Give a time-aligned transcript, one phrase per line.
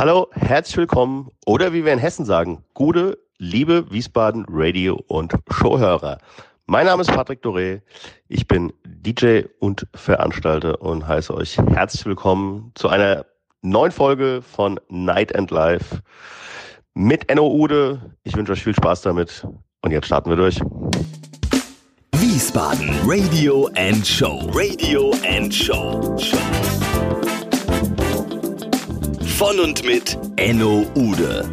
[0.00, 6.16] Hallo, herzlich willkommen oder wie wir in Hessen sagen, gute, liebe Wiesbaden Radio- und Showhörer.
[6.64, 7.82] Mein Name ist Patrick Doré,
[8.26, 13.26] ich bin DJ und Veranstalter und heiße euch herzlich willkommen zu einer
[13.60, 16.00] neuen Folge von Night and Life
[16.94, 18.00] mit Enno Ude.
[18.22, 19.46] Ich wünsche euch viel Spaß damit
[19.82, 20.62] und jetzt starten wir durch.
[22.12, 24.48] Wiesbaden Radio and Show.
[24.54, 26.16] Radio and Show.
[29.40, 31.48] Von und mit Enno Ude.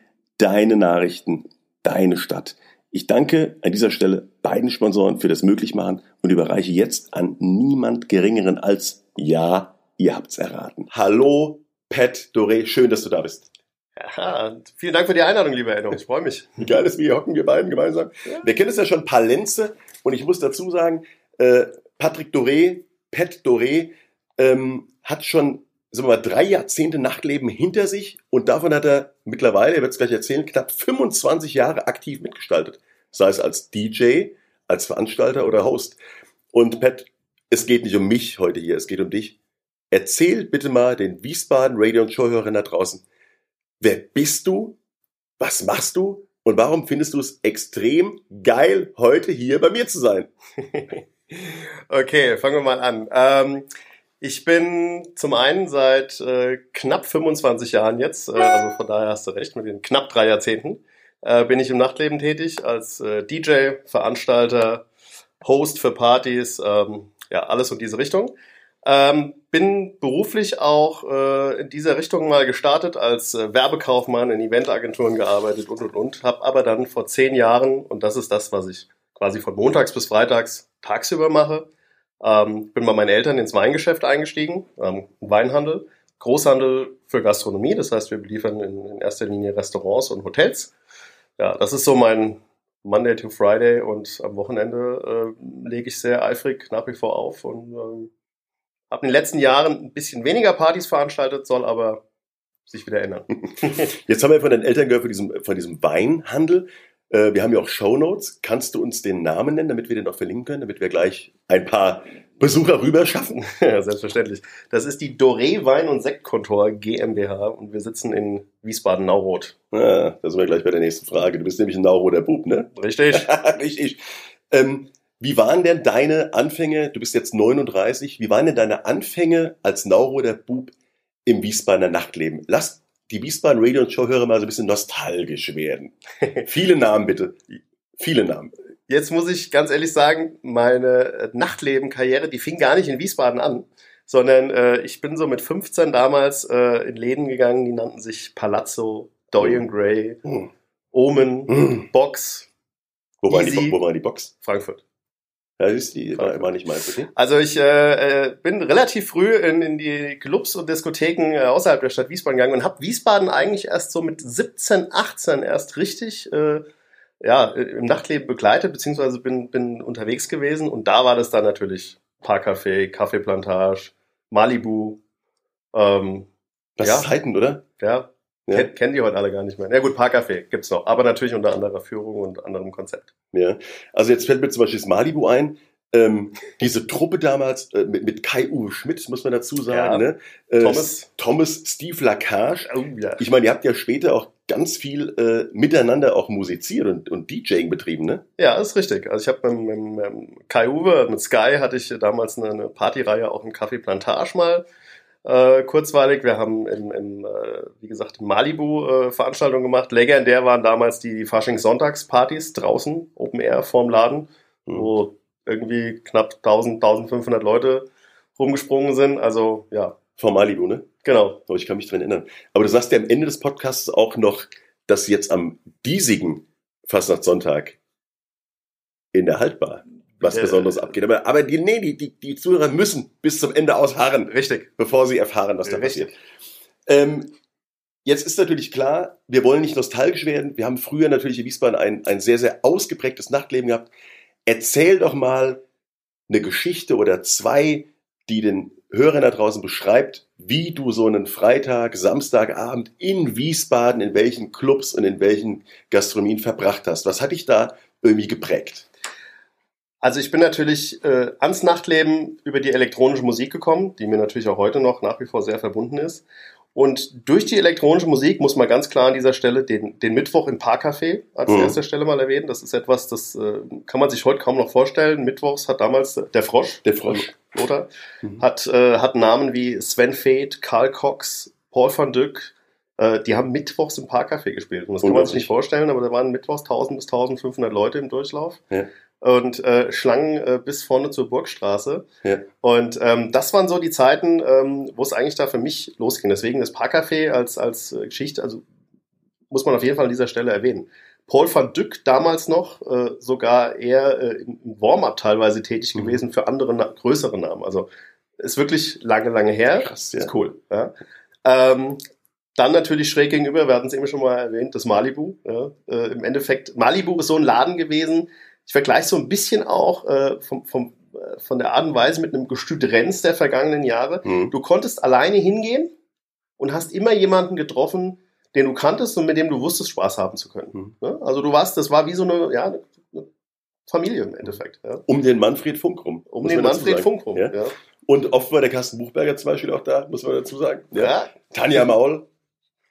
[0.42, 1.45] Deine Nachrichten,
[1.84, 2.56] deine Stadt.
[2.91, 8.08] Ich danke an dieser Stelle beiden Sponsoren für das Möglichmachen und überreiche jetzt an niemand
[8.08, 10.89] Geringeren als, ja, ihr habt's erraten.
[10.91, 13.52] Hallo, Pat Doré, schön, dass du da bist.
[13.97, 15.92] Ja, vielen Dank für die Einladung, lieber Enno.
[15.92, 16.48] Ich freue mich.
[16.67, 18.11] Geil ist, wie hier hocken wir beiden gemeinsam.
[18.28, 18.41] Ja.
[18.42, 21.05] Wir kennen es ja schon ein paar Lenze und ich muss dazu sagen,
[21.39, 21.67] äh,
[21.98, 23.92] Patrick Doré, Pat Doré,
[24.39, 25.62] ähm, hat schon
[25.93, 29.98] sagen wir drei Jahrzehnte Nachtleben hinter sich und davon hat er mittlerweile, er wird es
[29.98, 32.81] gleich erzählen, knapp 25 Jahre aktiv mitgestaltet.
[33.11, 34.29] Sei es als DJ,
[34.67, 35.97] als Veranstalter oder Host.
[36.51, 37.05] Und Pat,
[37.51, 39.39] es geht nicht um mich heute hier, es geht um dich.
[39.91, 43.07] Erzähl bitte mal den Wiesbaden Radio- und Showhörern da draußen,
[43.81, 44.79] wer bist du,
[45.39, 49.98] was machst du und warum findest du es extrem geil, heute hier bei mir zu
[49.98, 50.29] sein?
[51.91, 53.09] okay, fangen wir mal an.
[53.13, 53.65] Ähm
[54.25, 59.27] ich bin zum einen seit äh, knapp 25 Jahren jetzt, äh, also von daher hast
[59.27, 60.84] du recht, mit den knapp drei Jahrzehnten,
[61.23, 64.87] äh, bin ich im Nachtleben tätig als äh, DJ, Veranstalter,
[65.45, 68.37] Host für Partys, ähm, ja, alles in diese Richtung.
[68.87, 75.17] Ähm, bin beruflich auch äh, in dieser Richtung mal gestartet, als äh, Werbekaufmann in Eventagenturen
[75.17, 78.69] gearbeitet und und und, habe aber dann vor zehn Jahren, und das ist das, was
[78.69, 81.67] ich quasi von montags bis freitags tagsüber mache,
[82.22, 85.88] ähm, bin bei meinen Eltern ins Weingeschäft eingestiegen, ähm, Weinhandel,
[86.18, 90.74] Großhandel für Gastronomie, das heißt, wir beliefern in, in erster Linie Restaurants und Hotels.
[91.38, 92.40] Ja, das ist so mein
[92.84, 97.44] Monday to Friday und am Wochenende äh, lege ich sehr eifrig nach wie vor auf
[97.44, 98.10] und ähm,
[98.90, 102.06] habe in den letzten Jahren ein bisschen weniger Partys veranstaltet, soll aber
[102.64, 103.24] sich wieder ändern.
[104.06, 106.68] Jetzt haben wir von den Eltern gehört von diesem, von diesem Weinhandel.
[107.12, 108.40] Äh, wir haben ja auch Shownotes.
[108.42, 111.33] Kannst du uns den Namen nennen, damit wir den auch verlinken können, damit wir gleich
[111.46, 112.05] ein paar
[112.39, 113.45] Besucher rüber schaffen?
[113.61, 114.42] Ja, selbstverständlich.
[114.70, 119.58] Das ist die Doré Wein- und Sektkontor GmbH und wir sitzen in Wiesbaden-Nauroth.
[119.70, 121.39] Ah, da sind wir gleich bei der nächsten Frage.
[121.39, 122.70] Du bist nämlich ein Nauroder Bub, ne?
[122.83, 123.27] Richtig.
[123.61, 123.98] Richtig.
[124.51, 124.89] Ähm,
[125.20, 129.84] wie waren denn deine Anfänge, du bist jetzt 39, wie waren denn deine Anfänge als
[129.84, 130.70] Nauroder Bub
[131.25, 132.43] im Wiesbadener Nachtleben?
[132.49, 132.82] Lass
[133.12, 135.93] die Wiesbaden Radio und Show höre mal so ein bisschen nostalgisch werden.
[136.46, 137.34] Viele Namen bitte.
[137.99, 138.52] Viele Namen.
[138.88, 143.64] Jetzt muss ich ganz ehrlich sagen, meine Nachtleben-Karriere, die fing gar nicht in Wiesbaden an,
[144.06, 148.34] sondern äh, ich bin so mit 15 damals äh, in Läden gegangen, die nannten sich
[148.34, 150.50] Palazzo, Dorian Gray, mm.
[150.90, 151.90] Omen, mm.
[151.93, 152.50] Box.
[153.20, 154.37] Wo war, die, wo war die Box?
[154.40, 154.84] Frankfurt.
[155.62, 157.06] Ja, ist die war, war nicht meins, okay?
[157.14, 161.81] Also ich äh, äh, bin relativ früh in, in die Clubs und Diskotheken äh, außerhalb
[161.81, 166.32] der Stadt Wiesbaden gegangen und habe Wiesbaden eigentlich erst so mit 17, 18 erst richtig
[166.32, 166.62] äh,
[167.20, 172.00] ja, im Nachtleben begleitet, beziehungsweise bin, bin unterwegs gewesen und da war das dann natürlich
[172.25, 173.93] Parkcafé, Kaffeeplantage,
[174.31, 174.99] Malibu.
[175.76, 176.26] Ähm,
[176.76, 177.62] das ja, ist Zeiten, oder?
[177.81, 178.11] Ja,
[178.47, 178.56] ja.
[178.56, 179.70] Ken, kennen die heute alle gar nicht mehr.
[179.70, 183.14] Ja gut, Parkcafé gibt's noch, aber natürlich unter anderer Führung und anderem Konzept.
[183.32, 183.58] Ja,
[183.93, 185.58] also jetzt fällt mir zum Beispiel das Malibu ein.
[185.94, 189.93] Ähm, diese Truppe damals äh, mit, mit Kai-Uwe Schmidt, muss man dazu sagen.
[189.93, 189.99] Ja.
[189.99, 190.19] Ne?
[190.49, 191.12] Äh, Thomas.
[191.19, 192.67] Thomas, Steve Lacage.
[192.75, 193.14] Oh, ja.
[193.20, 197.31] Ich meine, ihr habt ja später auch ganz viel äh, miteinander auch musiziert und, und
[197.31, 198.25] DJing betrieben, ne?
[198.38, 199.11] Ja, ist richtig.
[199.11, 203.31] Also ich habe mit, mit, mit Kai-Uwe, mit Sky hatte ich damals eine, eine Partyreihe
[203.31, 204.64] auch im Café Plantage mal
[205.24, 206.24] äh, kurzweilig.
[206.24, 209.92] Wir haben im, im äh, wie gesagt, in Malibu äh, Veranstaltungen gemacht.
[209.92, 214.28] Legendär waren damals die, die Fasching-Sonntagspartys draußen, Open Air vorm Laden,
[214.66, 214.78] mhm.
[214.78, 215.16] wo
[215.46, 217.90] irgendwie knapp 1000, 1500 Leute
[218.38, 219.19] rumgesprungen sind.
[219.19, 219.96] Also, ja.
[220.16, 220.84] Vor Malibu, ne?
[221.04, 221.42] Genau.
[221.48, 222.26] Oh, ich kann mich dran erinnern.
[222.52, 224.44] Aber du sagst ja am Ende des Podcasts auch noch,
[224.86, 226.46] dass jetzt am diesigen
[226.86, 227.78] Fastnachtssonntag
[229.12, 229.84] in der Haltbar
[230.22, 230.42] was ja.
[230.42, 231.04] Besonderes abgeht.
[231.04, 234.28] Aber, aber die, nee, die, die, die Zuhörer müssen bis zum Ende ausharren.
[234.28, 234.76] Richtig.
[234.76, 236.06] Bevor sie erfahren, was da Richtig.
[236.06, 236.20] passiert.
[236.86, 237.32] Ähm,
[238.04, 240.56] Jetzt ist natürlich klar, wir wollen nicht nostalgisch werden.
[240.56, 243.92] Wir haben früher natürlich in Wiesbaden ein, ein sehr, sehr ausgeprägtes Nachtleben gehabt.
[244.44, 245.62] Erzähl doch mal
[246.28, 247.86] eine Geschichte oder zwei,
[248.28, 254.14] die den Hörern da draußen beschreibt, wie du so einen Freitag, Samstagabend in Wiesbaden, in
[254.14, 257.06] welchen Clubs und in welchen Gastronomien verbracht hast.
[257.06, 258.90] Was hat dich da irgendwie geprägt?
[260.02, 264.49] Also ich bin natürlich äh, ans Nachtleben über die elektronische Musik gekommen, die mir natürlich
[264.49, 266.26] auch heute noch nach wie vor sehr verbunden ist.
[266.75, 270.49] Und durch die elektronische Musik muss man ganz klar an dieser Stelle den, den Mittwoch
[270.49, 271.60] im Parkcafé als mhm.
[271.60, 272.49] erster Stelle mal erwähnen.
[272.49, 275.22] Das ist etwas, das äh, kann man sich heute kaum noch vorstellen.
[275.22, 277.88] Mittwochs hat damals der Frosch, der Frosch, oder
[278.22, 278.43] mhm.
[278.43, 282.54] hat äh, hat Namen wie Sven Feth, Karl Cox, Paul van Dyck.
[282.96, 284.88] Äh, die haben Mittwochs im Parkcafé gespielt.
[284.88, 287.99] Und das kann man sich nicht vorstellen, aber da waren Mittwochs 1000 bis 1500 Leute
[287.99, 288.60] im Durchlauf.
[288.69, 288.87] Ja
[289.22, 292.04] und äh, Schlangen äh, bis vorne zur Burgstraße.
[292.24, 292.38] Ja.
[292.60, 296.28] Und ähm, das waren so die Zeiten, ähm, wo es eigentlich da für mich losging.
[296.28, 298.64] Deswegen das Parkcafé als, als äh, Geschichte, also
[299.48, 300.88] muss man auf jeden Fall an dieser Stelle erwähnen.
[301.28, 306.04] Paul van Dyck damals noch äh, sogar eher äh, im Warm-up teilweise tätig mhm.
[306.04, 307.62] gewesen für andere größere Namen.
[307.62, 307.90] Also
[308.38, 309.82] ist wirklich lange, lange her.
[309.82, 310.18] Krass, ja.
[310.18, 310.60] Ist cool.
[310.68, 310.94] Ja.
[311.44, 311.96] Ähm,
[312.56, 315.36] dann natürlich schräg gegenüber, wir hatten es eben schon mal erwähnt, das Malibu.
[315.44, 315.70] Ja.
[315.86, 318.28] Äh, Im Endeffekt, Malibu ist so ein Laden gewesen,
[318.72, 322.22] ich vergleiche so ein bisschen auch äh, vom, vom, äh, von der Art und Weise
[322.22, 324.22] mit einem Gestüt Renz der vergangenen Jahre.
[324.24, 324.50] Mhm.
[324.50, 325.90] Du konntest alleine hingehen
[326.56, 328.22] und hast immer jemanden getroffen,
[328.54, 330.70] den du kanntest und mit dem du wusstest, Spaß haben zu können.
[330.72, 330.96] Mhm.
[331.02, 331.19] Ne?
[331.20, 333.26] Also du warst, das war wie so eine, ja, eine
[333.90, 334.80] Familie im Endeffekt.
[334.82, 335.02] Ja.
[335.04, 336.25] Um den Manfred Funk rum.
[336.30, 337.52] Um den Manfred Funk rum, ja.
[337.52, 337.64] ja.
[338.06, 340.80] Und oft war der Carsten Buchberger zum Beispiel auch da, muss man dazu sagen.
[340.92, 341.02] Ja.
[341.02, 341.30] ja.
[341.52, 342.26] Tanja Maul,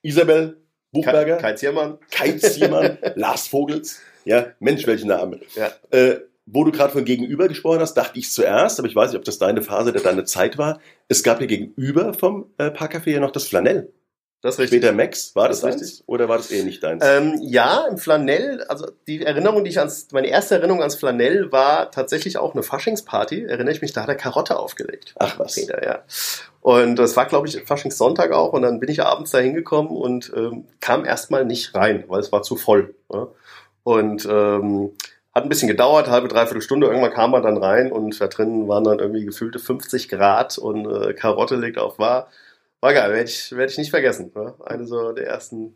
[0.04, 0.62] Isabel
[0.92, 1.38] Buchberger.
[1.38, 1.98] Kai Ziermann.
[2.12, 4.00] Kai Ziermann, Lars Vogels.
[4.26, 5.42] Ja, Mensch, welchen Namen.
[5.56, 5.72] Ja.
[5.92, 9.20] Äh, wo du gerade von Gegenüber gesprochen hast, dachte ich zuerst, aber ich weiß nicht,
[9.20, 10.80] ob das deine Phase oder deine Zeit war.
[11.08, 13.94] Es gab ja gegenüber vom äh, Parkcafé ja noch das Flanell.
[14.42, 14.80] Das ist richtig.
[14.80, 15.90] Später Max, war das, das richtig?
[16.00, 16.04] Deins?
[16.08, 17.06] Oder war das eh nicht deins?
[17.06, 21.52] Ähm, ja, im Flanell, also die Erinnerung, die ich ans, meine erste Erinnerung ans Flanell
[21.52, 25.14] war tatsächlich auch eine Faschingsparty, erinnere ich mich, da hat er Karotte aufgelegt.
[25.20, 25.54] Ach was.
[25.54, 26.00] Peter, ja.
[26.62, 30.32] Und das war, glaube ich, Faschingssonntag auch und dann bin ich abends da hingekommen und
[30.36, 32.96] ähm, kam erstmal nicht rein, weil es war zu voll.
[33.14, 33.28] Ja?
[33.83, 34.92] Und ähm,
[35.33, 36.88] hat ein bisschen gedauert, halbe, dreiviertel Stunde.
[36.88, 40.86] Irgendwann kam man dann rein und da drinnen waren dann irgendwie gefühlte 50 Grad und
[40.86, 42.00] äh, Karotte liegt auf.
[42.00, 42.28] War,
[42.81, 44.31] war geil, werde ich, werd ich nicht vergessen.
[44.36, 44.56] Ne?
[44.66, 45.75] Eine so der ersten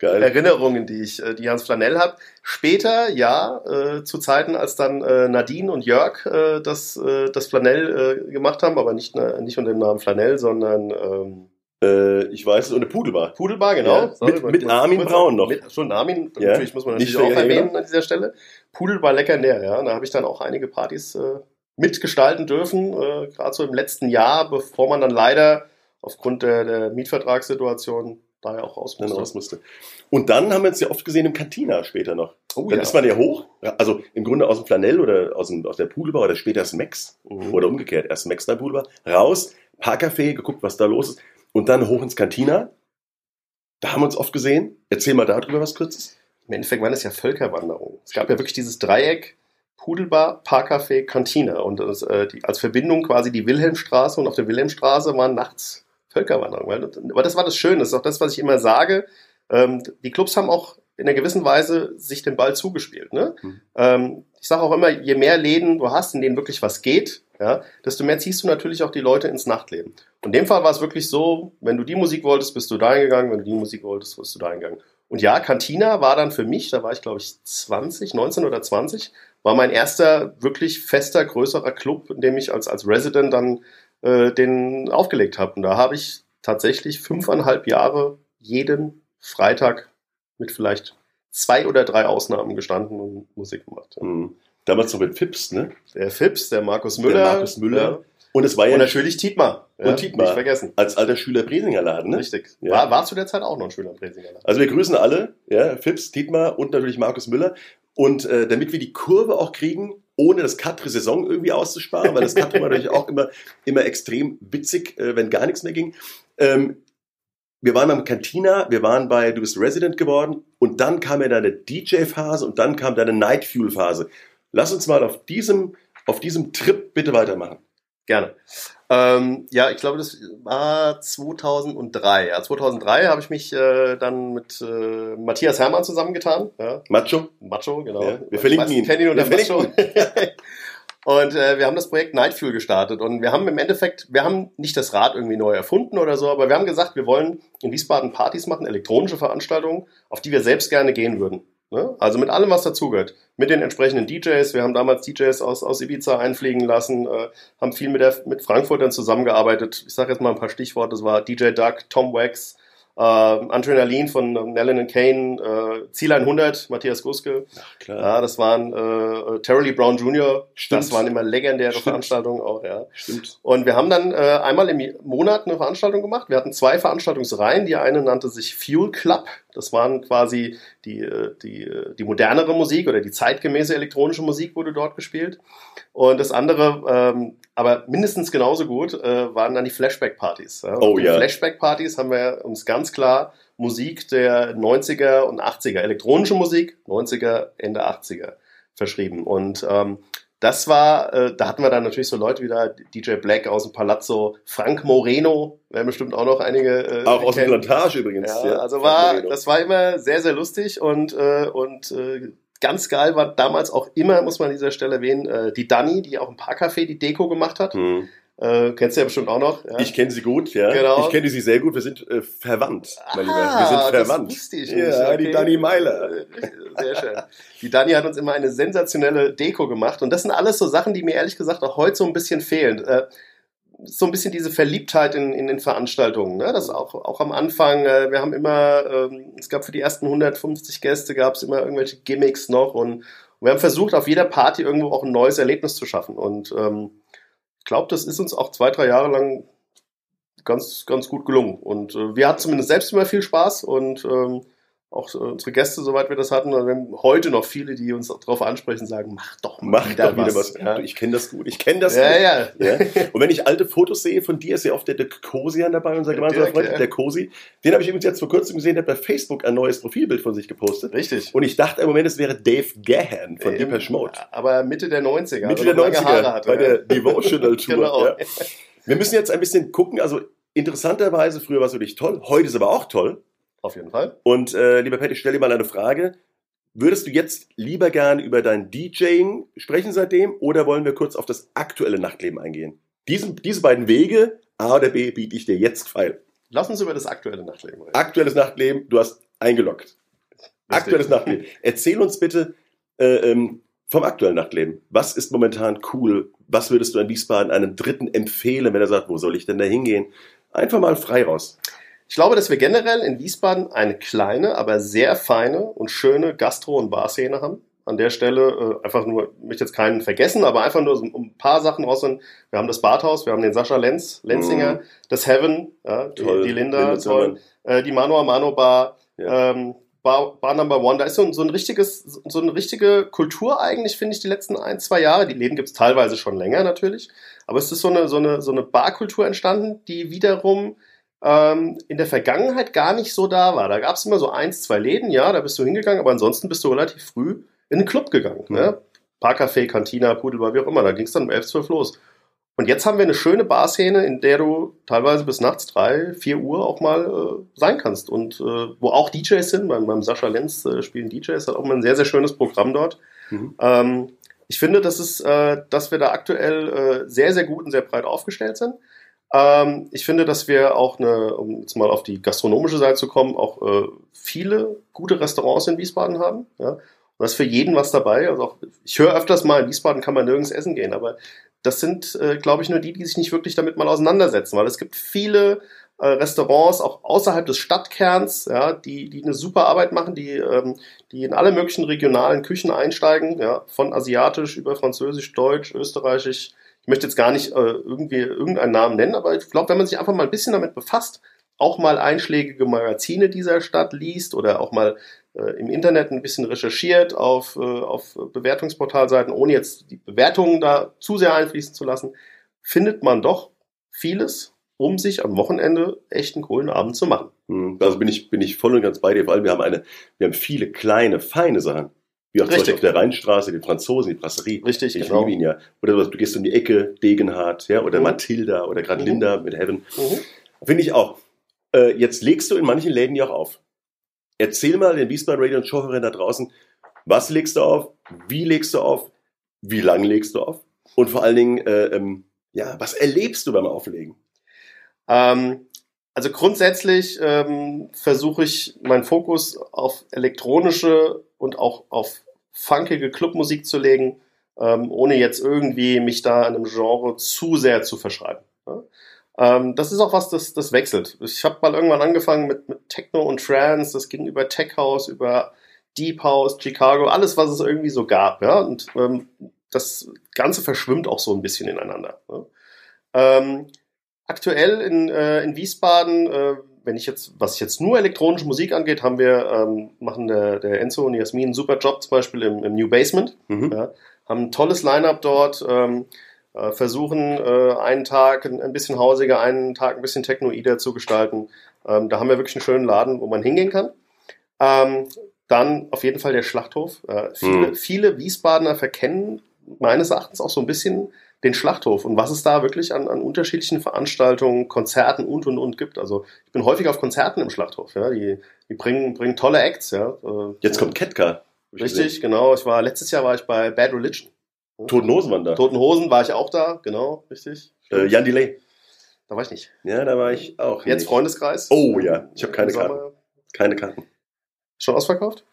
[0.00, 0.22] Geil.
[0.22, 2.16] Erinnerungen, die ich, äh, die Hans Flanell hat.
[2.42, 7.48] Später, ja, äh, zu Zeiten, als dann äh, Nadine und Jörg äh, das, äh, das
[7.48, 11.50] Flanell äh, gemacht haben, aber nicht, äh, nicht unter dem Namen Flanell, sondern ähm,
[11.82, 13.32] äh, ich weiß es, und eine Pudelbar.
[13.34, 14.12] Pudelbar, genau.
[14.20, 15.48] Ja, mit, mit Armin Braun noch.
[15.48, 16.50] Mit, schon Armin, ja.
[16.50, 17.78] natürlich muss man natürlich auch erwähnen genau.
[17.78, 18.34] an dieser Stelle.
[18.72, 19.82] Pudelbar leckernär, ja.
[19.82, 21.40] Da habe ich dann auch einige Partys äh,
[21.76, 25.66] mitgestalten dürfen, äh, gerade so im letzten Jahr, bevor man dann leider
[26.02, 29.16] aufgrund der, der Mietvertragssituation da ja auch raus musste.
[29.16, 29.60] raus musste.
[30.08, 32.34] Und dann haben wir uns ja oft gesehen im Cantina später noch.
[32.56, 32.82] Oh, dann ja.
[32.82, 33.46] ist man ja hoch,
[33.78, 36.72] also im Grunde aus dem Flanell oder aus, dem, aus der Pudelbar oder später das
[36.72, 37.52] Max mhm.
[37.52, 41.20] oder umgekehrt, erst Max, dann Pudelbar, raus, Parkcafé, geguckt, was da los ist
[41.52, 42.70] und dann hoch ins Cantina.
[43.80, 44.76] Da haben wir uns oft gesehen.
[44.90, 46.16] Erzähl mal darüber was kurzes.
[46.46, 47.98] Im Endeffekt waren es ja Völkerwanderungen.
[48.04, 49.36] Es gab ja wirklich dieses Dreieck,
[49.76, 51.60] Pudelbar, Parkcafé, Cantina.
[51.60, 55.86] Und das, äh, die, als Verbindung quasi die Wilhelmstraße und auf der Wilhelmstraße waren nachts
[56.08, 57.10] Völkerwanderungen.
[57.12, 59.06] Aber das war das Schöne, das ist auch das, was ich immer sage.
[59.48, 63.12] Ähm, die Clubs haben auch in einer gewissen Weise sich den Ball zugespielt.
[63.12, 63.34] Ne?
[63.40, 63.60] Mhm.
[63.76, 67.22] Ähm, ich sage auch immer, je mehr Läden du hast, in denen wirklich was geht,
[67.40, 69.94] ja, desto mehr ziehst du natürlich auch die Leute ins Nachtleben.
[70.20, 72.76] Und in dem Fall war es wirklich so, wenn du die Musik wolltest, bist du
[72.76, 74.80] da hingegangen, wenn du die Musik wolltest, bist du da hingegangen.
[75.08, 78.60] Und ja, Cantina war dann für mich, da war ich glaube ich 20, 19 oder
[78.60, 83.64] 20, war mein erster wirklich fester, größerer Club, in dem ich als, als Resident dann
[84.02, 85.54] äh, den aufgelegt habe.
[85.54, 89.88] Und da habe ich tatsächlich fünfeinhalb Jahre jeden Freitag
[90.38, 90.94] mit vielleicht
[91.30, 93.96] zwei oder drei Ausnahmen gestanden und Musik gemacht.
[94.00, 94.36] Mhm.
[94.64, 95.72] Damals noch mit Fips, ne?
[95.94, 97.14] Der Fips, der Markus Müller.
[97.14, 97.82] Der Markus Müller.
[97.82, 97.98] Ja.
[98.32, 98.74] Und es war ja.
[98.74, 99.68] Und natürlich Tietmar.
[99.78, 100.26] Ja, und Tietmar.
[100.26, 100.72] Nicht vergessen.
[100.76, 102.18] Als alter Schüler Bresinger Laden, ne?
[102.18, 102.50] Richtig.
[102.60, 102.72] Ja.
[102.72, 104.44] War, war zu der Zeit auch noch ein Schüler Bresinger Laden.
[104.44, 107.54] Also wir grüßen alle, ja, Fips, Tietmar und natürlich Markus Müller.
[107.94, 112.34] Und äh, damit wir die Kurve auch kriegen, ohne das Quatre-Saison irgendwie auszusparen, weil das
[112.34, 113.30] Quatre war natürlich auch immer,
[113.64, 115.94] immer extrem witzig, äh, wenn gar nichts mehr ging.
[116.38, 116.76] Ähm,
[117.62, 121.28] wir waren am Cantina, wir waren bei Du bist Resident geworden und dann kam ja
[121.28, 124.08] deine DJ-Phase und dann kam deine Night Fuel-Phase.
[124.52, 125.76] Lass uns mal auf diesem,
[126.06, 127.58] auf diesem Trip bitte weitermachen.
[128.06, 128.34] Gerne.
[128.88, 132.28] Ähm, ja, ich glaube, das war 2003.
[132.28, 136.50] Ja, 2003 habe ich mich äh, dann mit äh, Matthias Hermann zusammengetan.
[136.58, 136.82] Ja.
[136.88, 137.28] Macho?
[137.38, 138.02] Macho, genau.
[138.02, 138.84] Ja, wir verlinken ihn.
[138.84, 139.64] Kennen ihn unter Macho.
[141.04, 144.50] Und äh, wir haben das Projekt Nightfuel gestartet und wir haben im Endeffekt, wir haben
[144.58, 147.72] nicht das Rad irgendwie neu erfunden oder so, aber wir haben gesagt, wir wollen in
[147.72, 151.42] Wiesbaden Partys machen, elektronische Veranstaltungen, auf die wir selbst gerne gehen würden.
[151.70, 151.94] Ne?
[152.00, 153.14] Also mit allem, was dazugehört.
[153.36, 154.54] Mit den entsprechenden DJs.
[154.54, 157.28] Wir haben damals DJs aus, aus Ibiza einfliegen lassen, äh,
[157.60, 159.84] haben viel mit, der, mit Frankfurtern zusamgemgearbeitet.
[159.86, 160.90] Ich sage jetzt mal ein paar Stichworte.
[160.90, 162.56] Das war DJ Duck, Tom Wax,
[163.00, 167.46] äh, Adrenalin von äh, Nellen Kane, äh, Ziel 100, Matthias Guske.
[167.58, 167.98] Ach, klar.
[167.98, 170.46] Ja, das waren äh, Terry Brown Jr.
[170.54, 170.82] Stimmt.
[170.82, 171.84] Das waren immer legendäre Stimmt.
[171.84, 172.84] Veranstaltungen auch, ja.
[172.92, 173.38] Stimmt.
[173.40, 176.28] Und wir haben dann äh, einmal im Monat eine Veranstaltung gemacht.
[176.28, 177.64] Wir hatten zwei Veranstaltungsreihen.
[177.64, 179.24] Die eine nannte sich Fuel Club.
[179.54, 184.54] Das waren quasi die, äh, die, äh, die modernere Musik oder die zeitgemäße elektronische Musik
[184.54, 185.38] wurde dort gespielt.
[185.94, 190.62] Und das andere, ähm, aber mindestens genauso gut, äh, waren dann die Flashback-Partys.
[190.62, 190.78] Ja.
[190.80, 191.16] Oh ja.
[191.16, 197.86] Flashback-Partys haben wir uns ganz klar Musik der 90er und 80er, elektronische Musik, 90er, Ende
[197.86, 198.32] 80er
[198.74, 199.24] verschrieben.
[199.24, 199.98] Und ähm,
[200.40, 203.64] das war, äh, da hatten wir dann natürlich so Leute wie da DJ Black aus
[203.64, 207.44] dem Palazzo, Frank Moreno, werden bestimmt auch noch einige äh, Auch aus der.
[207.44, 208.32] Plantage übrigens.
[208.42, 213.14] Ja, also war, das war immer sehr, sehr lustig und, äh, und äh, ganz geil
[213.16, 216.28] war damals auch immer, muss man an dieser Stelle erwähnen, äh, die Dani, die auch
[216.28, 217.74] im Parkcafé die Deko gemacht hat.
[217.74, 218.08] Hm.
[218.36, 219.66] Äh, kennst du ja bestimmt auch noch.
[219.66, 219.78] Ja.
[219.80, 220.72] Ich kenne sie gut, ja.
[220.72, 221.00] Genau.
[221.04, 221.74] Ich kenne sie sehr gut.
[221.74, 223.36] Wir sind äh, verwandt, mein Lieber.
[223.36, 224.30] Wir Ah, sind verwandt.
[224.30, 224.78] Das wusste ich nicht.
[224.78, 225.32] ja, die okay.
[225.32, 226.10] Dani Meiler.
[226.10, 226.24] Äh,
[226.78, 227.16] Sehr schön.
[227.60, 230.94] Die Dani hat uns immer eine sensationelle Deko gemacht und das sind alles so Sachen,
[230.94, 232.82] die mir ehrlich gesagt auch heute so ein bisschen fehlen.
[232.82, 233.02] Äh,
[233.84, 236.36] so ein bisschen diese Verliebtheit in, in den Veranstaltungen.
[236.36, 236.52] Ne?
[236.52, 240.06] Das auch, auch am Anfang, äh, wir haben immer, ähm, es gab für die ersten
[240.06, 243.04] 150 Gäste, gab es immer irgendwelche Gimmicks noch und, und
[243.40, 246.16] wir haben versucht, auf jeder Party irgendwo auch ein neues Erlebnis zu schaffen.
[246.16, 246.90] Und ähm,
[247.58, 249.44] ich glaube, das ist uns auch zwei, drei Jahre lang
[250.44, 251.58] ganz, ganz gut gelungen.
[251.58, 254.42] Und äh, wir hatten zumindest selbst immer viel Spaß und ähm,
[254.92, 258.08] auch unsere Gäste, soweit wir das hatten, und wir haben heute noch viele, die uns
[258.08, 260.54] darauf ansprechen, sagen, mach doch mal Mach wieder, doch wieder was.
[260.54, 260.60] was.
[260.60, 260.78] Ja.
[260.80, 261.46] Ich kenne das gut.
[261.46, 262.60] Ich kenne das ja, gut.
[262.60, 262.72] ja.
[262.72, 262.78] Ja.
[263.12, 265.96] Und wenn ich alte Fotos sehe von dir, ist ja oft der, der Kosian dabei,
[265.96, 267.30] unser gemeinsamer Freund, der Kosi.
[267.64, 270.22] Den habe ich übrigens jetzt vor kurzem gesehen, der hat bei Facebook ein neues Profilbild
[270.22, 270.92] von sich gepostet.
[270.92, 271.32] Richtig.
[271.34, 274.18] Und ich dachte im Moment, es wäre Dave Gahan von Ähm, Deepesh Mode.
[274.32, 275.46] Aber Mitte der 90er.
[275.46, 276.48] Mitte also der noch lange 90er Haare hatte.
[276.48, 277.76] bei der Devotional Tour.
[277.80, 278.16] Genau.
[278.86, 280.00] Wir müssen jetzt ein bisschen gucken.
[280.00, 280.20] Also
[280.54, 283.22] interessanterweise, früher war es wirklich toll, heute ist aber auch toll.
[283.62, 284.18] Auf jeden Fall.
[284.22, 286.12] Und äh, lieber Pat, ich stelle dir mal eine Frage.
[286.72, 291.26] Würdest du jetzt lieber gerne über dein DJing sprechen seitdem oder wollen wir kurz auf
[291.26, 292.80] das aktuelle Nachtleben eingehen?
[293.08, 296.22] Diesen, diese beiden Wege, A oder B, biete ich dir jetzt feil.
[296.48, 297.94] Lass uns über das aktuelle Nachtleben reden.
[297.94, 299.96] Aktuelles Nachtleben, du hast eingeloggt.
[300.68, 301.46] Aktuelles Nachtleben.
[301.62, 302.54] Erzähl uns bitte
[302.98, 304.80] äh, ähm, vom aktuellen Nachtleben.
[304.90, 306.32] Was ist momentan cool?
[306.46, 309.58] Was würdest du an Wiesbaden einem Dritten empfehlen, wenn er sagt, wo soll ich denn
[309.58, 310.06] da hingehen?
[310.52, 311.58] Einfach mal frei raus.
[312.10, 316.76] Ich glaube, dass wir generell in Wiesbaden eine kleine, aber sehr feine und schöne Gastro-
[316.76, 317.62] und Barszene haben.
[317.84, 318.48] An der Stelle
[318.82, 321.84] äh, einfach nur, ich möchte jetzt keinen vergessen, aber einfach nur so ein paar Sachen
[321.84, 322.20] rausholen.
[322.50, 324.78] Wir haben das Badhaus, wir haben den Sascha Lenz, Lenzinger, Mhm.
[325.08, 326.42] das Heaven, ja, die, Toll.
[326.42, 329.52] die Linda, toll, äh, die Mano a Mano Bar, Ja.
[329.52, 330.98] ähm, Bar, Bar Number One.
[330.98, 334.56] Da ist so, so ein richtiges, so eine richtige Kultur eigentlich, finde ich, die letzten
[334.56, 335.28] ein, zwei Jahre.
[335.28, 337.08] Die Läden gibt's teilweise schon länger natürlich.
[337.46, 340.74] Aber es ist so eine, so eine, so eine Barkultur entstanden, die wiederum
[341.22, 343.68] ähm, in der Vergangenheit gar nicht so da war.
[343.68, 346.64] Da gab's immer so eins, zwei Läden, ja, da bist du hingegangen, aber ansonsten bist
[346.64, 348.44] du relativ früh in den Club gegangen.
[348.48, 348.56] Mhm.
[348.56, 348.78] Ne?
[349.20, 350.82] Parkcafé, Cantina, Pudelbar, wie auch immer.
[350.82, 351.98] Da ging's dann um 11, 12 los.
[352.56, 356.38] Und jetzt haben wir eine schöne Barszene, in der du teilweise bis nachts drei, vier
[356.38, 358.10] Uhr auch mal äh, sein kannst.
[358.10, 358.44] Und äh,
[358.80, 361.82] wo auch DJs sind, beim, beim Sascha Lenz äh, spielen DJs, hat auch mal ein
[361.82, 362.98] sehr, sehr schönes Programm dort.
[363.30, 363.54] Mhm.
[363.60, 364.12] Ähm,
[364.48, 367.82] ich finde, dass, es, äh, dass wir da aktuell äh, sehr, sehr gut und sehr
[367.82, 368.74] breit aufgestellt sind.
[369.32, 373.08] Ähm, ich finde, dass wir auch eine, um jetzt mal auf die gastronomische Seite zu
[373.08, 376.46] kommen, auch äh, viele gute Restaurants in Wiesbaden haben.
[376.58, 376.70] Ja?
[376.70, 376.80] Und
[377.18, 378.28] da ist für jeden was dabei.
[378.28, 381.16] Also auch, ich höre öfters mal, in Wiesbaden kann man nirgends essen gehen, aber
[381.62, 384.66] das sind, äh, glaube ich, nur die, die sich nicht wirklich damit mal auseinandersetzen, weil
[384.66, 385.60] es gibt viele
[385.98, 390.78] äh, Restaurants auch außerhalb des Stadtkerns, ja, die, die eine super Arbeit machen, die, ähm,
[391.12, 396.52] die in alle möglichen regionalen Küchen einsteigen, ja, von asiatisch über französisch, deutsch, österreichisch.
[396.82, 399.86] Ich möchte jetzt gar nicht äh, irgendwie irgendeinen Namen nennen, aber ich glaube, wenn man
[399.86, 401.20] sich einfach mal ein bisschen damit befasst,
[401.60, 404.96] auch mal einschlägige Magazine dieser Stadt liest oder auch mal
[405.34, 410.94] äh, im Internet ein bisschen recherchiert auf, äh, auf Bewertungsportalseiten, ohne jetzt die Bewertungen da
[411.00, 412.14] zu sehr einfließen zu lassen,
[412.62, 413.50] findet man doch
[413.90, 417.30] vieles, um sich am Wochenende echt einen coolen Abend zu machen.
[417.48, 417.78] Mhm.
[417.80, 419.24] Also bin ich, bin ich voll und ganz bei dir.
[419.24, 419.82] Vor allem, wir haben eine,
[420.16, 421.90] wir haben viele kleine, feine Sachen.
[422.32, 422.74] Wie auch zum Beispiel Richtig.
[422.74, 424.62] auf der Rheinstraße, den Franzosen, die Brasserie.
[424.64, 425.20] Richtig, Ich genau.
[425.20, 425.58] liebe ihn ja.
[425.82, 428.04] Oder du gehst um die Ecke, Degenhardt, ja, oder Mhm.
[428.04, 429.08] Mathilda oder gerade Mhm.
[429.08, 429.84] Linda mit Heaven.
[429.96, 430.18] Mhm.
[430.64, 431.18] Finde ich auch.
[431.74, 433.60] Äh, jetzt legst du in manchen Läden ja auch auf.
[434.38, 436.52] Erzähl mal den Wiesbaden Radio und Showhörern da draußen,
[437.04, 437.92] was legst du auf,
[438.28, 439.10] wie legst du auf,
[439.62, 440.62] wie lange legst du auf?
[440.94, 444.14] Und vor allen Dingen, äh, ähm, ja, was erlebst du beim Auflegen?
[445.08, 445.66] Ähm,
[446.20, 452.20] also grundsätzlich ähm, versuche ich meinen Fokus auf elektronische und auch auf
[452.52, 454.20] funkige Clubmusik zu legen,
[454.58, 458.44] ähm, ohne jetzt irgendwie mich da einem Genre zu sehr zu verschreiben.
[458.66, 458.82] Ja?
[459.38, 461.16] Ähm, das ist auch was, das, das wechselt.
[461.22, 465.08] Ich habe mal irgendwann angefangen mit, mit Techno und Trance, das ging über Tech House,
[465.08, 465.54] über
[465.96, 468.42] Deep House, Chicago, alles, was es irgendwie so gab.
[468.42, 468.60] Ja?
[468.60, 469.30] Und ähm,
[469.70, 472.20] das Ganze verschwimmt auch so ein bisschen ineinander.
[472.28, 472.44] Ja?
[473.14, 473.68] Ähm,
[474.30, 479.02] aktuell in, äh, in Wiesbaden, äh, wenn ich jetzt, was jetzt nur elektronische Musik angeht,
[479.02, 482.64] haben wir, ähm, machen der, der Enzo und Jasmin einen super Job zum Beispiel im,
[482.64, 483.36] im New Basement.
[483.48, 483.72] Mhm.
[483.72, 483.90] Ja,
[484.26, 486.06] haben ein tolles Line-Up dort, ähm,
[486.54, 491.48] äh, versuchen äh, einen Tag ein, bisschen hausiger, einen Tag ein bisschen technoider zu gestalten.
[491.86, 493.90] Ähm, da haben wir wirklich einen schönen Laden, wo man hingehen kann.
[494.58, 495.08] Ähm,
[495.48, 497.02] dann auf jeden Fall der Schlachthof.
[497.08, 497.74] Äh, viele, Mhm.
[497.74, 499.42] viele Wiesbadener verkennen
[499.78, 503.22] meines Erachtens auch so ein bisschen den Schlachthof und was es da wirklich an, an
[503.22, 505.98] unterschiedlichen Veranstaltungen, Konzerten und und und gibt.
[505.98, 507.94] Also ich bin häufig auf Konzerten im Schlachthof.
[507.94, 509.90] Ja, die, die bringen, bringen tolle Acts.
[509.90, 511.42] Ja, Äh, Jetzt kommt Ketka.
[511.72, 512.20] richtig, gesehen.
[512.22, 512.52] genau.
[512.54, 514.30] Ich war letztes Jahr war ich bei Bad Religion.
[514.86, 515.54] Toten Hosen waren da.
[515.54, 517.72] Toten Hosen war ich auch da, genau, richtig.
[517.90, 518.58] Äh, Jan Delay.
[519.28, 519.70] Da war ich nicht.
[519.84, 520.84] Ja, da war ich auch.
[520.86, 521.08] Jetzt nicht.
[521.08, 521.68] Freundeskreis.
[521.70, 523.14] Oh ja, ich habe keine Karten.
[523.52, 524.06] Keine Karten.
[524.78, 525.44] Schon ausverkauft?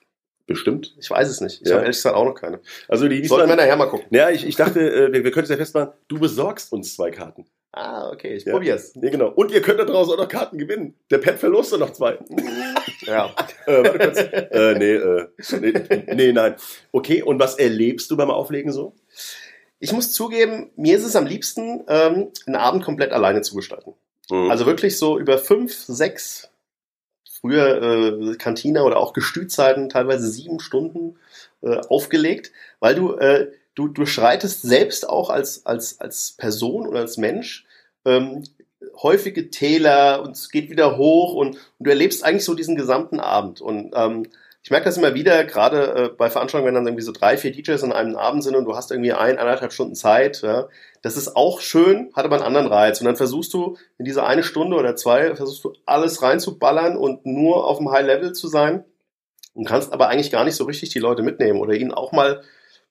[0.47, 0.95] Bestimmt.
[0.97, 1.61] Ich weiß es nicht.
[1.61, 1.75] Ich Ja.
[1.75, 2.59] habe ehrlich gesagt auch noch keine.
[2.87, 4.07] Also die Sollten wir nachher mal gucken.
[4.11, 5.89] Ja, ich, ich dachte, äh, wir, wir können es ja festmachen.
[6.07, 7.45] Du besorgst uns zwei Karten.
[7.73, 8.53] Ah, okay, ich Ja.
[8.53, 8.95] probier's.
[8.95, 9.27] Nee, genau.
[9.27, 10.95] Und ihr könnt da draußen auch noch Karten gewinnen.
[11.11, 12.17] Der Pet verlost noch zwei.
[13.01, 13.33] Ja.
[13.67, 14.17] äh, warte kurz.
[14.17, 15.27] äh, nee, äh,
[15.61, 16.55] nee, nee, nein.
[16.91, 18.95] Okay, und was erlebst du beim Auflegen so?
[19.79, 23.93] Ich muss zugeben, mir ist es am liebsten, ähm, einen Abend komplett alleine zu gestalten.
[24.31, 24.49] Mhm.
[24.49, 26.49] Also wirklich so über fünf, sechs,
[27.39, 31.17] früher äh, Kantine oder auch Gestützeiten, teilweise sieben Stunden
[31.61, 36.99] äh, aufgelegt, weil du, äh, du, du schreitest selbst auch als, als, als Person oder
[36.99, 37.65] als Mensch
[38.05, 38.43] ähm,
[39.01, 43.19] häufige Täler und es geht wieder hoch und, und du erlebst eigentlich so diesen gesamten
[43.19, 43.61] Abend.
[43.61, 44.27] Und ähm,
[44.67, 47.53] ich merke das immer wieder, gerade äh, bei Veranstaltungen, wenn dann irgendwie so drei, vier
[47.53, 50.67] DJs an einem Abend sind und du hast irgendwie ein, eineinhalb Stunden Zeit, ja,
[51.01, 52.99] das ist auch schön, hat aber einen anderen Reiz.
[52.99, 57.25] Und dann versuchst du in diese eine Stunde oder zwei, versuchst du alles reinzuballern und
[57.25, 58.83] nur auf dem High Level zu sein
[59.53, 62.41] und kannst aber eigentlich gar nicht so richtig die Leute mitnehmen oder ihnen auch mal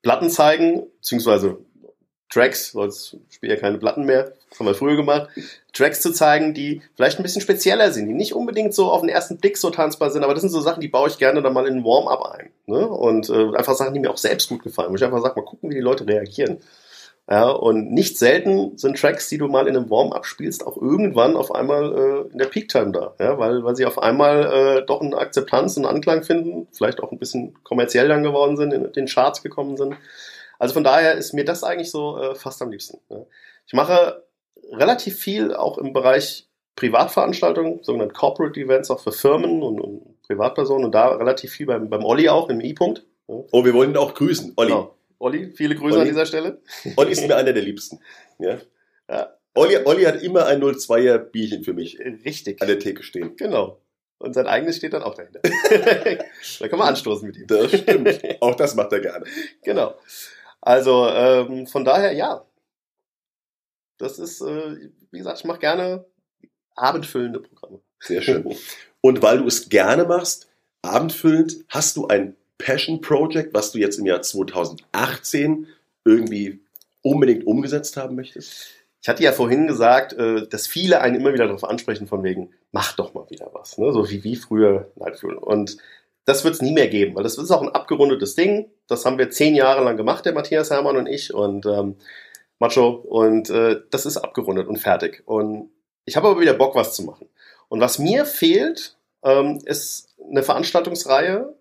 [0.03, 1.59] Platten zeigen, beziehungsweise
[2.29, 5.29] Tracks, weil es spielt ja keine Platten mehr, das haben wir früher gemacht,
[5.73, 9.11] Tracks zu zeigen, die vielleicht ein bisschen spezieller sind, die nicht unbedingt so auf den
[9.11, 11.53] ersten Blick so tanzbar sind, aber das sind so Sachen, die baue ich gerne dann
[11.53, 12.51] mal in ein Warm-up ein.
[12.67, 12.87] Ne?
[12.87, 15.47] Und äh, einfach Sachen, die mir auch selbst gut gefallen, wo ich einfach sage, mal
[15.47, 16.59] gucken, wie die Leute reagieren.
[17.29, 21.37] Ja, und nicht selten sind Tracks, die du mal in einem Warm-up spielst, auch irgendwann
[21.37, 24.45] auf einmal äh, in der Peak-Time da, ja, weil, weil sie auf einmal
[24.79, 28.73] äh, doch eine Akzeptanz und Anklang finden, vielleicht auch ein bisschen kommerziell dann geworden sind,
[28.73, 29.97] in den Charts gekommen sind.
[30.59, 32.99] Also von daher ist mir das eigentlich so äh, fast am liebsten.
[33.09, 33.25] Ja.
[33.67, 34.25] Ich mache
[34.73, 40.85] relativ viel auch im Bereich Privatveranstaltungen, sogenannte Corporate Events auch für Firmen und, und Privatpersonen
[40.85, 43.05] und da relativ viel beim, beim Olli auch, im E-Punkt.
[43.29, 43.35] Ja.
[43.51, 44.53] Oh, wir wollen ihn auch grüßen.
[44.57, 44.71] Olli.
[44.71, 44.95] Genau.
[45.19, 46.03] Olli, viele Grüße Olli.
[46.03, 46.61] an dieser Stelle.
[46.97, 48.01] Olli ist mir einer der Liebsten.
[48.39, 48.59] Ja.
[49.09, 49.33] Ja.
[49.55, 52.61] Olli, Olli hat immer ein 02er Bierchen für mich Richtig.
[52.61, 53.37] an der Theke stehen.
[53.37, 53.81] Genau.
[54.19, 55.41] Und sein eigenes steht dann auch dahinter.
[56.61, 57.47] da kann man anstoßen mit ihm.
[57.47, 58.21] Das stimmt.
[58.41, 59.25] auch das macht er gerne.
[59.63, 59.95] Genau.
[60.67, 62.45] Also ähm, von daher, ja.
[63.99, 66.05] Das ist, äh, wie gesagt, ich mache gerne
[66.75, 67.79] abendfüllende Programme.
[68.01, 68.53] Sehr schön.
[69.01, 70.49] Und weil du es gerne machst,
[70.83, 75.69] abendfüllend, hast du ein Passion Project, was du jetzt im Jahr 2018
[76.05, 76.59] irgendwie
[77.01, 78.71] unbedingt umgesetzt haben möchtest?
[79.01, 82.53] Ich hatte ja vorhin gesagt, äh, dass viele einen immer wieder darauf ansprechen, von wegen,
[82.73, 83.79] mach doch mal wieder was.
[83.79, 83.93] Ne?
[83.93, 85.37] So wie, wie früher Nightfuel.
[85.37, 85.77] Und
[86.27, 88.69] das wird es nie mehr geben, weil das ist auch ein abgerundetes Ding.
[88.89, 91.97] Das haben wir zehn Jahre lang gemacht, der Matthias Hermann und ich und ähm,
[92.59, 92.91] Macho.
[92.91, 95.23] Und äh, das ist abgerundet und fertig.
[95.25, 95.71] Und
[96.05, 97.29] ich habe aber wieder Bock, was zu machen.
[97.69, 101.55] Und was mir fehlt, ähm, ist eine Veranstaltungsreihe,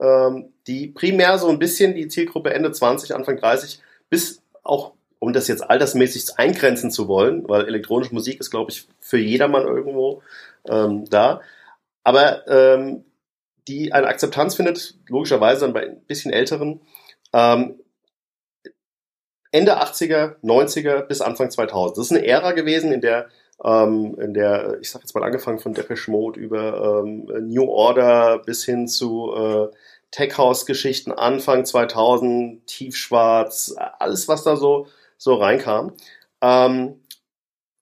[0.00, 5.32] ähm, die primär so ein bisschen die Zielgruppe Ende 20, Anfang 30 bis auch, um
[5.32, 10.22] das jetzt altersmäßig eingrenzen zu wollen, weil elektronische Musik ist, glaube ich, für jedermann irgendwo
[10.68, 11.40] ähm, da.
[12.04, 13.04] Aber ähm,
[13.68, 16.80] die eine Akzeptanz findet, logischerweise dann bei ein bisschen älteren,
[17.32, 17.80] ähm,
[19.52, 21.96] Ende 80er, 90er bis Anfang 2000.
[21.96, 23.28] Das ist eine Ära gewesen, in der,
[23.64, 28.38] ähm, in der, ich sag jetzt mal angefangen von Depeche Mode über ähm, New Order
[28.38, 29.68] bis hin zu äh,
[30.10, 34.86] Tech House Geschichten Anfang 2000, Tiefschwarz, alles was da so
[35.18, 35.92] so reinkam.
[36.40, 37.00] Ähm,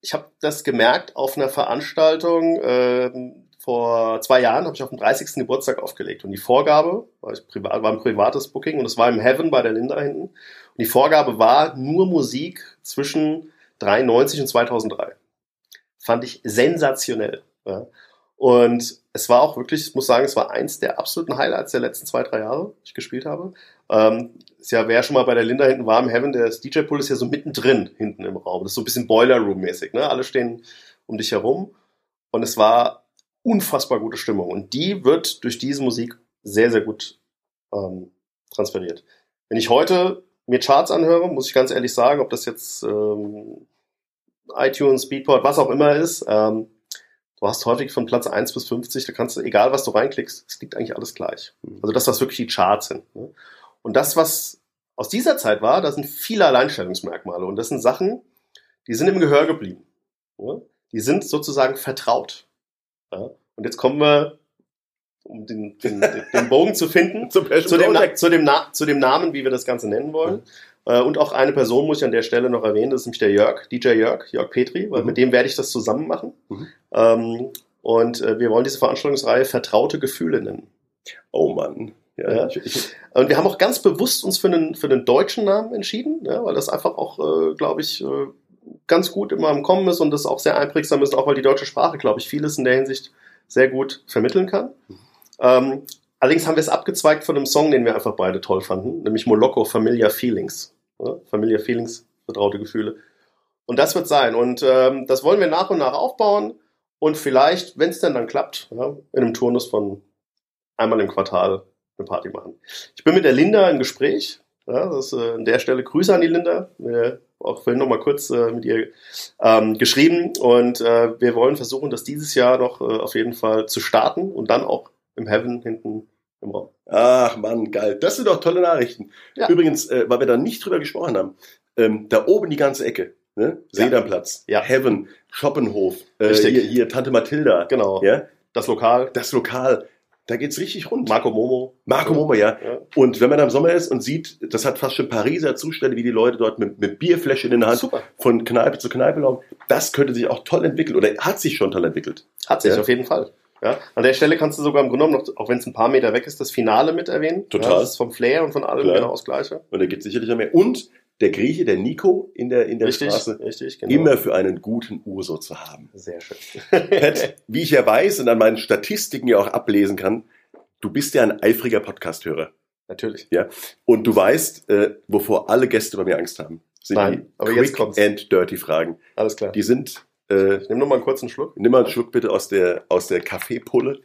[0.01, 4.99] ich habe das gemerkt auf einer Veranstaltung ähm, vor zwei Jahren, habe ich auf dem
[4.99, 5.35] 30.
[5.35, 9.21] Geburtstag aufgelegt und die Vorgabe war, privat, war ein privates Booking und es war im
[9.21, 10.31] Heaven bei der Linda hinten
[10.79, 15.15] die Vorgabe war nur Musik zwischen 93 und 2003.
[15.99, 17.43] Fand ich sensationell.
[17.65, 17.87] Ja.
[18.37, 21.81] Und es war auch wirklich, ich muss sagen, es war eins der absoluten Highlights der
[21.81, 23.55] letzten zwei, drei Jahre, die ich gespielt habe.
[23.89, 27.01] Ähm, ist ja, wer schon mal bei der Linda hinten war im Heaven, der DJ-Pool
[27.01, 28.65] ist ja so mittendrin hinten im Raum.
[28.65, 29.93] Das ist so ein bisschen Boiler Room-mäßig.
[29.93, 30.09] Ne?
[30.09, 30.65] Alle stehen
[31.07, 31.75] um dich herum.
[32.33, 33.04] Und es war
[33.45, 34.49] unfassbar gute Stimmung.
[34.49, 37.21] Und die wird durch diese Musik sehr, sehr gut
[37.73, 38.11] ähm,
[38.51, 39.05] transferiert.
[39.49, 43.67] Wenn ich heute mir Charts anhöre, muss ich ganz ehrlich sagen, ob das jetzt ähm,
[44.57, 46.69] iTunes, Speedport, was auch immer ist, ähm,
[47.39, 50.45] du hast häufig von Platz 1 bis 50, da kannst du, egal was du reinklickst,
[50.49, 51.53] es liegt eigentlich alles gleich.
[51.63, 51.79] Mhm.
[51.83, 53.15] Also das, was wirklich die Charts sind.
[53.15, 53.31] Ne?
[53.83, 54.61] Und das, was
[54.97, 57.45] aus dieser Zeit war, da sind viele Alleinstellungsmerkmale.
[57.45, 58.23] Und das sind Sachen,
[58.87, 59.85] die sind im Gehör geblieben.
[60.39, 60.61] Ja?
[60.93, 62.47] Die sind sozusagen vertraut.
[63.15, 63.31] Ja?
[63.57, 64.39] Und jetzt kommen wir,
[65.25, 69.45] um den, den, den Bogen zu finden, zu, dem, zu, dem zu, dem, Namen, wie
[69.45, 70.43] wir das Ganze nennen wollen.
[70.87, 70.93] Mhm.
[71.07, 73.31] Und auch eine Person muss ich an der Stelle noch erwähnen, das ist nämlich der
[73.31, 75.07] Jörg, DJ Jörg, Jörg Petri, weil mhm.
[75.07, 76.35] mit dem werde ich das zusammen machen.
[76.51, 76.67] Mhm.
[76.93, 80.67] Ähm, und äh, wir wollen diese Veranstaltungsreihe Vertraute Gefühle nennen.
[81.33, 81.93] Oh Mann.
[82.17, 82.49] Ja, ja.
[83.15, 86.45] Und wir haben auch ganz bewusst uns für einen, für einen deutschen Namen entschieden, ja,
[86.45, 88.27] weil das einfach auch, äh, glaube ich, äh,
[88.87, 91.43] ganz gut immer im Kommen ist und das auch sehr einprägsam ist, auch weil die
[91.43, 93.13] deutsche Sprache, glaube ich, vieles in der Hinsicht
[93.49, 94.73] sehr gut vermitteln kann.
[95.39, 95.83] Ähm,
[96.21, 99.27] allerdings haben wir es abgezweigt von einem Song, den wir einfach beide toll fanden, nämlich
[99.27, 100.75] Moloko Familiar Feelings.
[101.03, 102.97] Ja, Familiar Feelings, vertraute Gefühle.
[103.67, 104.35] Und das wird sein.
[104.35, 106.55] Und ähm, das wollen wir nach und nach aufbauen
[106.99, 110.03] und vielleicht, wenn es denn dann klappt, ja, in einem Turnus von
[110.77, 111.65] einmal im Quartal
[111.99, 112.61] eine Party machen.
[112.97, 114.41] Ich bin mit der Linda im Gespräch.
[114.67, 116.71] Ja, das ist äh, an der Stelle Grüße an die Linda.
[116.79, 118.89] Wir auch vorhin noch mal kurz äh, mit ihr
[119.41, 123.67] ähm, geschrieben und äh, wir wollen versuchen, das dieses Jahr noch äh, auf jeden Fall
[123.67, 126.09] zu starten und dann auch im Heaven hinten
[126.41, 126.71] im Raum.
[126.87, 127.97] Ach man, geil.
[128.01, 129.11] Das sind doch tolle Nachrichten.
[129.35, 129.49] Ja.
[129.49, 131.37] Übrigens, äh, weil wir da nicht drüber gesprochen haben,
[131.77, 133.59] ähm, da oben die ganze Ecke, ne?
[133.73, 134.61] Sedanplatz, ja.
[134.63, 137.65] Heaven, Schoppenhof, äh, hier, hier Tante Mathilda.
[137.65, 138.03] Genau.
[138.03, 138.23] Ja?
[138.53, 139.11] Das Lokal.
[139.13, 139.89] Das Lokal.
[140.27, 141.09] Da geht's richtig rund.
[141.09, 141.75] Marco Momo.
[141.85, 142.57] Marco Momo, ja.
[142.65, 142.79] ja.
[142.95, 145.97] Und wenn man da im Sommer ist und sieht, das hat fast schon Pariser Zustände,
[145.97, 148.03] wie die Leute dort mit, mit Bierfläschchen in der Hand Super.
[148.19, 151.71] von Kneipe zu Kneipe laufen, das könnte sich auch toll entwickeln oder hat sich schon
[151.71, 152.27] toll entwickelt.
[152.47, 152.81] Hat sich ja.
[152.81, 153.33] auf jeden Fall.
[153.63, 155.73] Ja, an der Stelle kannst du sogar im Grunde genommen noch, auch wenn es ein
[155.73, 157.49] paar Meter weg ist, das Finale mit erwähnen.
[157.49, 157.73] Total.
[157.73, 158.97] Ja, das ist vom Flair und von allem Klar.
[158.97, 159.63] genau das Gleiche.
[159.71, 160.55] Und da geht sicherlich noch mehr.
[160.55, 163.93] Und der Grieche, der Nico in der, in der richtig, Straße, richtig, genau.
[163.95, 165.89] immer für einen guten Uso zu haben.
[165.95, 166.37] Sehr schön.
[166.71, 170.25] Pat, wie ich ja weiß und an meinen Statistiken ja auch ablesen kann,
[170.81, 172.53] du bist ja ein eifriger Podcast-Hörer.
[172.89, 173.29] Natürlich.
[173.31, 173.49] Ja.
[173.85, 176.61] Und du weißt, äh, wovor alle Gäste bei mir Angst haben.
[176.83, 177.99] Sind Nein, aber Quick jetzt kommt's.
[177.99, 178.99] and Dirty Fragen.
[179.17, 179.53] Alles klar.
[179.53, 180.07] Die sind.
[180.29, 181.57] Äh, ich nehme noch mal einen kurzen Schluck.
[181.57, 184.01] Nimm mal einen Schluck bitte aus der aus der Kaffeepulle.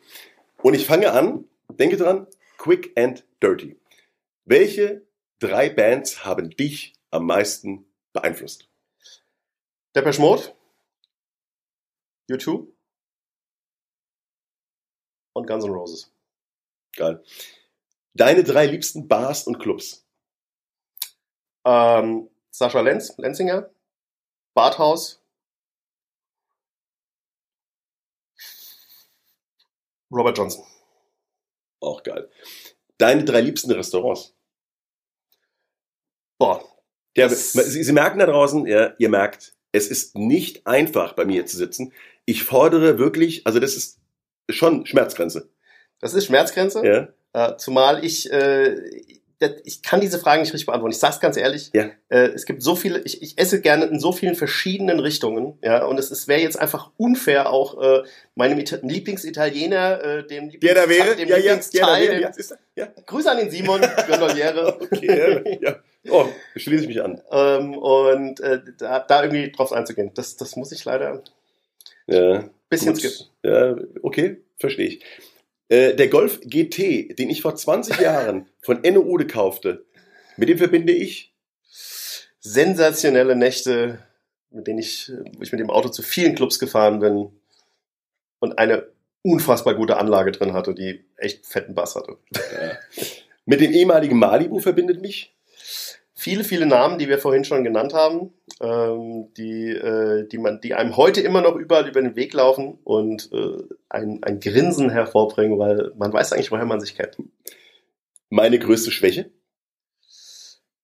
[0.61, 1.43] Und ich fange an.
[1.77, 2.27] Denke dran.
[2.57, 3.75] Quick and Dirty.
[4.45, 5.01] Welche
[5.39, 8.69] drei Bands haben dich am meisten beeinflusst?
[9.95, 10.55] Depeche Mode,
[12.29, 12.67] U2
[15.33, 16.11] und Guns N' Roses.
[16.95, 17.23] Geil.
[18.13, 20.05] Deine drei liebsten Bars und Clubs?
[21.65, 23.69] Ähm, Sascha Lenz, Lenzinger,
[24.53, 25.21] Badhaus,
[30.11, 30.65] Robert Johnson.
[31.81, 32.29] Auch geil.
[32.97, 34.35] Deine drei liebsten Restaurants?
[36.37, 36.78] Boah.
[37.15, 41.45] Der, Sie, Sie, merken da draußen, ja, ihr merkt, es ist nicht einfach, bei mir
[41.45, 41.93] zu sitzen.
[42.25, 43.99] Ich fordere wirklich, also das ist
[44.49, 45.49] schon Schmerzgrenze.
[45.99, 46.85] Das ist Schmerzgrenze.
[46.85, 47.07] Ja.
[47.33, 48.75] Äh, zumal ich, äh,
[49.63, 50.91] ich kann diese Fragen nicht richtig beantworten.
[50.91, 51.69] Ich sag's ganz ehrlich.
[51.73, 51.91] Ja.
[52.09, 55.57] Äh, es gibt so viele, ich, ich esse gerne in so vielen verschiedenen Richtungen.
[55.63, 58.03] Ja, und es, es wäre jetzt einfach unfair, auch äh,
[58.35, 62.87] meinem Ita Lieblingsitaliener, äh, dem Lieblings da wäre, dem ja, Lieblingsteil, ja, ja, ja.
[63.05, 64.77] Grüße an den Simon Gondoliere.
[64.81, 65.75] okay, ja, ja.
[66.07, 67.21] Oh, schließe ich mich an.
[67.31, 71.23] Ähm, und äh, da, da irgendwie drauf einzugehen, das, das muss ich leider
[72.07, 73.27] ja, bisschen skippen.
[73.43, 75.03] Ja, okay, verstehe ich.
[75.67, 79.85] Äh, der Golf GT, den ich vor 20 Jahren von Enno Ude kaufte,
[80.37, 81.33] mit dem verbinde ich
[82.39, 83.99] sensationelle Nächte,
[84.51, 87.29] mit denen ich, wo ich mit dem Auto zu vielen Clubs gefahren bin
[88.39, 88.87] und eine
[89.21, 92.17] unfassbar gute Anlage drin hatte, die echt fetten Bass hatte.
[92.33, 92.77] Ja.
[93.45, 95.35] Mit dem ehemaligen Malibu verbindet mich
[96.19, 100.73] viele, viele Namen, die wir vorhin schon genannt haben, ähm, die, äh, die, man, die
[100.73, 105.57] einem heute immer noch überall über den Weg laufen und äh, ein, ein Grinsen hervorbringen,
[105.57, 107.17] weil man weiß eigentlich, woher man sich kennt.
[108.29, 109.31] Meine größte Schwäche?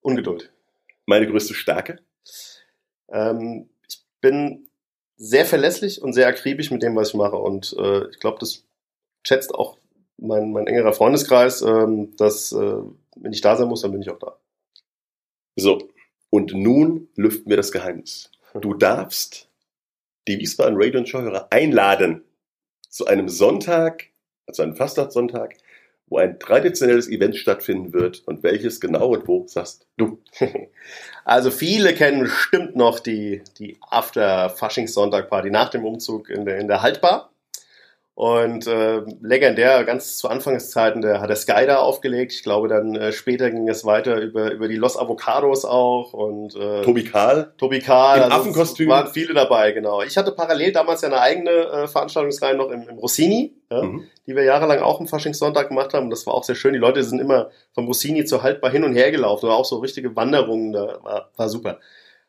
[0.02, 0.52] Ungeduld.
[1.06, 2.00] Meine größte Stärke?
[3.10, 4.70] Ähm, ich bin
[5.18, 7.36] sehr verlässlich und sehr akribisch mit dem, was ich mache.
[7.36, 8.64] Und äh, ich glaube, das
[9.24, 9.78] schätzt auch
[10.18, 12.78] mein, mein engerer Freundeskreis, ähm, dass äh,
[13.18, 14.38] wenn ich da sein muss, dann bin ich auch da.
[15.56, 15.90] So,
[16.30, 18.32] und nun lüften wir das Geheimnis.
[18.60, 19.50] Du darfst
[20.28, 22.24] die Wiesbaden Radio und Showhörer einladen
[22.90, 24.08] zu einem Sonntag,
[24.48, 25.56] also einem Fastnachtssonntag,
[26.08, 30.22] wo ein traditionelles Event stattfinden wird und welches genau und wo sagst du.
[31.28, 36.84] Also viele kennen bestimmt noch die, die After-Faschings-Sonntag-Party nach dem Umzug in der, in der
[36.84, 37.32] Haltbar.
[38.16, 42.32] Und äh, legendär, ganz zu Anfangszeiten, der hat der Sky da aufgelegt.
[42.32, 46.56] Ich glaube, dann äh, später ging es weiter über, über die Los Avocados auch und
[46.56, 47.52] äh, Tobi Karl.
[47.58, 48.20] Tobi Karl.
[48.20, 48.88] Im also Affenkostüm.
[48.88, 50.02] Waren viele dabei, genau.
[50.02, 54.08] Ich hatte parallel damals ja eine eigene äh, Veranstaltungsreihe noch im, im Rossini, ja, Mhm.
[54.26, 56.06] die wir jahrelang auch im Faschingssonntag gemacht haben.
[56.06, 56.72] Und das war auch sehr schön.
[56.72, 59.50] Die Leute sind immer vom Rossini zur Haltbar hin und her gelaufen.
[59.50, 61.80] War auch so richtige Wanderungen, da war, war super.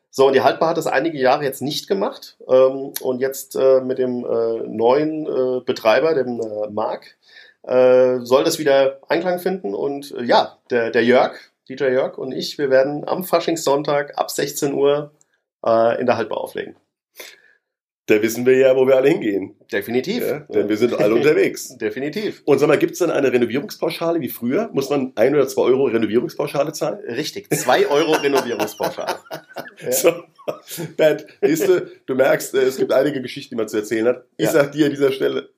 [0.09, 2.37] So, und die Haltbar hat das einige Jahre jetzt nicht gemacht.
[2.47, 7.17] Ähm, und jetzt äh, mit dem äh, neuen äh, Betreiber, dem äh, Marc,
[7.63, 9.73] äh, soll das wieder Einklang finden.
[9.73, 11.37] Und äh, ja, der, der Jörg,
[11.69, 15.11] DJ Jörg und ich, wir werden am Faschingssonntag ab 16 Uhr
[15.65, 16.75] äh, in der Haltbar auflegen.
[18.07, 19.55] Da wissen wir ja, wo wir alle hingehen.
[19.71, 20.23] Definitiv.
[20.25, 21.77] Ja, denn wir sind alle unterwegs.
[21.77, 22.41] Definitiv.
[22.45, 24.69] Und sag mal, gibt es dann eine Renovierungspauschale wie früher?
[24.73, 26.99] Muss man ein oder zwei Euro Renovierungspauschale zahlen?
[27.05, 27.49] Richtig.
[27.53, 29.19] Zwei Euro Renovierungspauschale.
[29.81, 29.91] Ja.
[29.91, 30.11] So,
[30.95, 34.25] Bert, siehst du, du merkst, äh, es gibt einige Geschichten, die man zu erzählen hat.
[34.37, 34.51] Ich Ja.
[34.53, 35.49] sag dir an dieser Stelle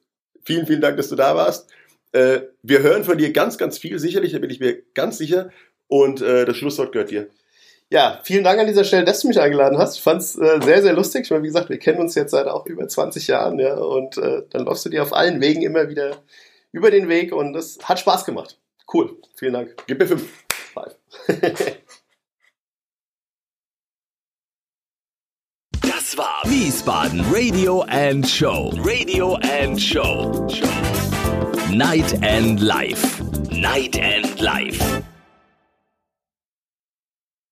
[0.44, 1.70] vielen, vielen Dank, dass du da warst.
[2.12, 5.52] Äh, wir hören von dir ganz, ganz viel, sicherlich, da bin ich mir ganz sicher.
[5.88, 7.28] Und äh, das Schlusswort gehört dir.
[7.92, 9.96] Ja, vielen Dank an dieser Stelle, dass du mich eingeladen hast.
[9.96, 11.24] Ich fand's äh, sehr, sehr lustig.
[11.24, 14.18] Ich meine, wie gesagt, wir kennen uns jetzt seit auch über 20 Jahren, ja, und
[14.18, 16.18] äh, dann läufst du dir auf allen Wegen immer wieder
[16.72, 18.60] über den Weg und das hat Spaß gemacht.
[18.92, 19.18] Cool.
[19.36, 19.76] Vielen Dank.
[19.88, 20.30] Gib mir fünf.
[20.74, 20.96] Five.
[25.82, 28.74] Das war Wiesbaden Radio and Show.
[28.80, 30.48] Radio and Show.
[31.72, 33.24] Night and Life.
[33.52, 35.04] Night and Life.